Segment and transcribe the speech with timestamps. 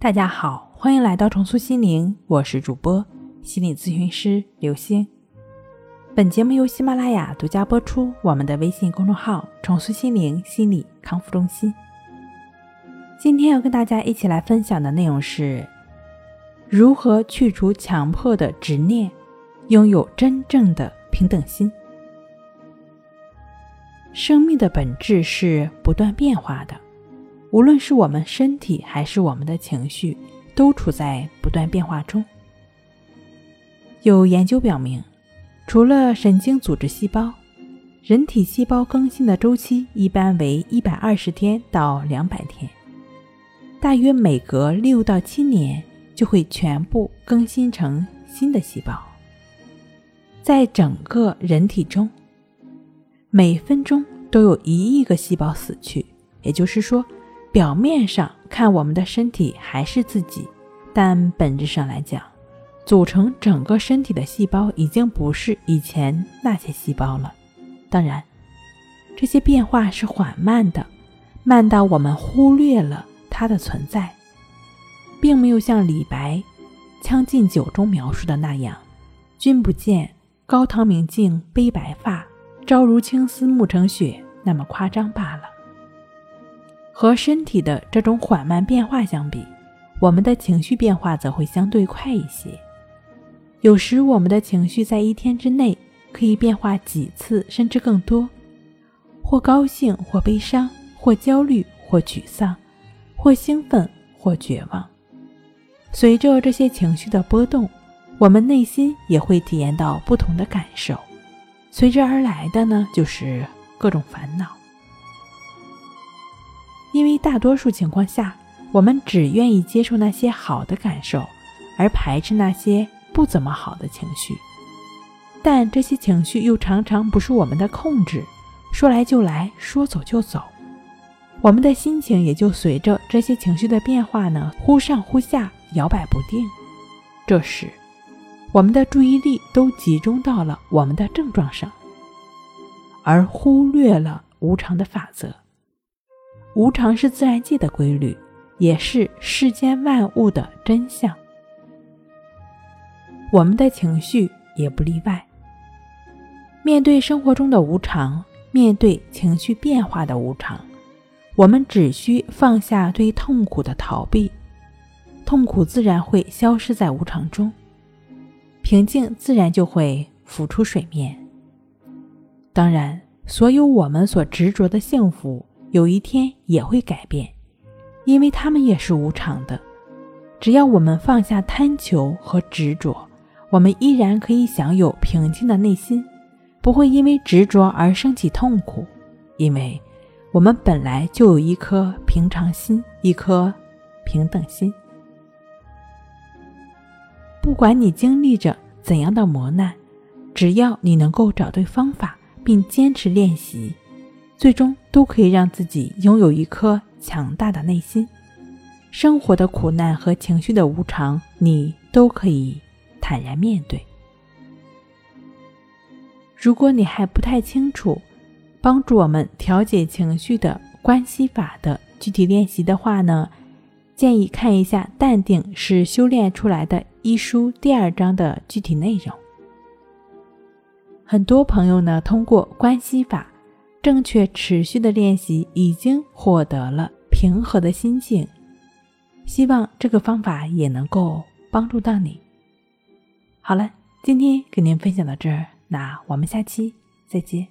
[0.00, 3.04] 大家好，欢迎来到重塑心灵，我是主播
[3.42, 5.06] 心理咨询师刘星。
[6.14, 8.10] 本节目由喜马拉雅独家播出。
[8.22, 11.74] 我们的微信公众号“重塑心灵心理康复中心”。
[13.20, 15.68] 今天要跟大家一起来分享的内容是：
[16.66, 19.10] 如何去除强迫的执念，
[19.68, 21.70] 拥有真正的平等心。
[24.14, 26.74] 生命的本质是不断变化的。
[27.50, 30.16] 无论是我们身体还是我们的情绪，
[30.54, 32.24] 都处在不断变化中。
[34.02, 35.02] 有研究表明，
[35.66, 37.32] 除了神经组织细胞，
[38.04, 42.70] 人体细胞更新的周期一般为一百二十天到两百天，
[43.80, 45.82] 大约每隔六到七年
[46.14, 48.96] 就会全部更新成新的细胞。
[50.40, 52.08] 在整个人体中，
[53.28, 56.06] 每分钟都有一亿个细胞死去，
[56.42, 57.04] 也就是说。
[57.52, 60.46] 表面上看，我们的身体还是自己，
[60.94, 62.22] 但本质上来讲，
[62.86, 67.32] 组成整个身体的细胞已经不是以前那些细胞了。
[67.88, 68.22] 当然，
[69.16, 70.86] 这些变化是缓慢的，
[71.42, 74.14] 慢到我们忽略了它的存在，
[75.20, 76.36] 并没有像李白
[77.02, 78.76] 《将进酒》中描述的那样
[79.38, 80.14] ：“君不见，
[80.46, 82.24] 高堂明镜悲白发，
[82.64, 85.39] 朝如青丝暮成雪”那么夸张罢了。
[87.00, 89.42] 和身体的这种缓慢变化相比，
[90.00, 92.50] 我们的情绪变化则会相对快一些。
[93.62, 95.74] 有时，我们的情绪在一天之内
[96.12, 98.28] 可以变化几次，甚至更多，
[99.22, 102.54] 或高兴，或悲伤，或焦虑，或沮丧，
[103.16, 104.86] 或兴奋，或绝望。
[105.92, 107.66] 随着这些情绪的波动，
[108.18, 110.94] 我们内心也会体验到不同的感受，
[111.70, 113.42] 随之而来的呢，就是
[113.78, 114.59] 各种烦恼。
[116.92, 118.34] 因为大多数情况下，
[118.72, 121.24] 我们只愿意接受那些好的感受，
[121.76, 124.34] 而排斥那些不怎么好的情绪。
[125.42, 128.22] 但这些情绪又常常不是我们的控制，
[128.72, 130.42] 说来就来，说走就走。
[131.40, 136.46] 我们的心情也就随着这些情绪的变化呢，忽上忽下，摇摆不定。
[137.26, 137.70] 这时，
[138.52, 141.72] 我们的注意力都集中到了我们的症状上，
[143.02, 145.34] 而忽略了无常的法则。
[146.54, 148.16] 无常是自然界的规律，
[148.58, 151.14] 也是世间万物的真相。
[153.32, 155.24] 我们的情绪也不例外。
[156.62, 160.60] 面对生活中的无常，面对情绪变化的无常，
[161.36, 164.30] 我们只需放下对痛苦的逃避，
[165.24, 167.50] 痛苦自然会消失在无常中，
[168.60, 171.16] 平静自然就会浮出水面。
[172.52, 175.46] 当然，所有我们所执着的幸福。
[175.72, 177.28] 有一天也会改变，
[178.04, 179.60] 因为他们也是无常的。
[180.40, 182.96] 只要我们放下贪求和执着，
[183.50, 186.04] 我们依然可以享有平静的内心，
[186.60, 188.84] 不会因为执着而升起痛苦。
[189.36, 189.80] 因为
[190.32, 193.52] 我们本来就有一颗平常心，一颗
[194.04, 194.72] 平等心。
[197.40, 199.72] 不管你经历着怎样的磨难，
[200.34, 203.72] 只要你能够找对方法，并坚持练习。
[204.40, 208.08] 最终都可以让自己拥有一颗强大的内心，
[208.90, 212.58] 生活的苦难和情绪的无常，你都可以
[213.02, 213.78] 坦然面对。
[216.34, 218.00] 如果你还不太清楚
[218.62, 223.28] 帮助我们调节情绪的关系法的具体练习的话呢，
[223.94, 229.14] 建议看一下《淡定是修炼出来的》一书第二章的具体内容。
[231.04, 233.29] 很多朋友呢，通过关系法。
[233.82, 238.26] 正确持续的练习已经获得了平和的心境，
[239.24, 242.20] 希望这个方法也能够帮助到你。
[243.40, 243.70] 好了，
[244.02, 246.74] 今天给您分享到这儿，那我们下期
[247.06, 247.46] 再见。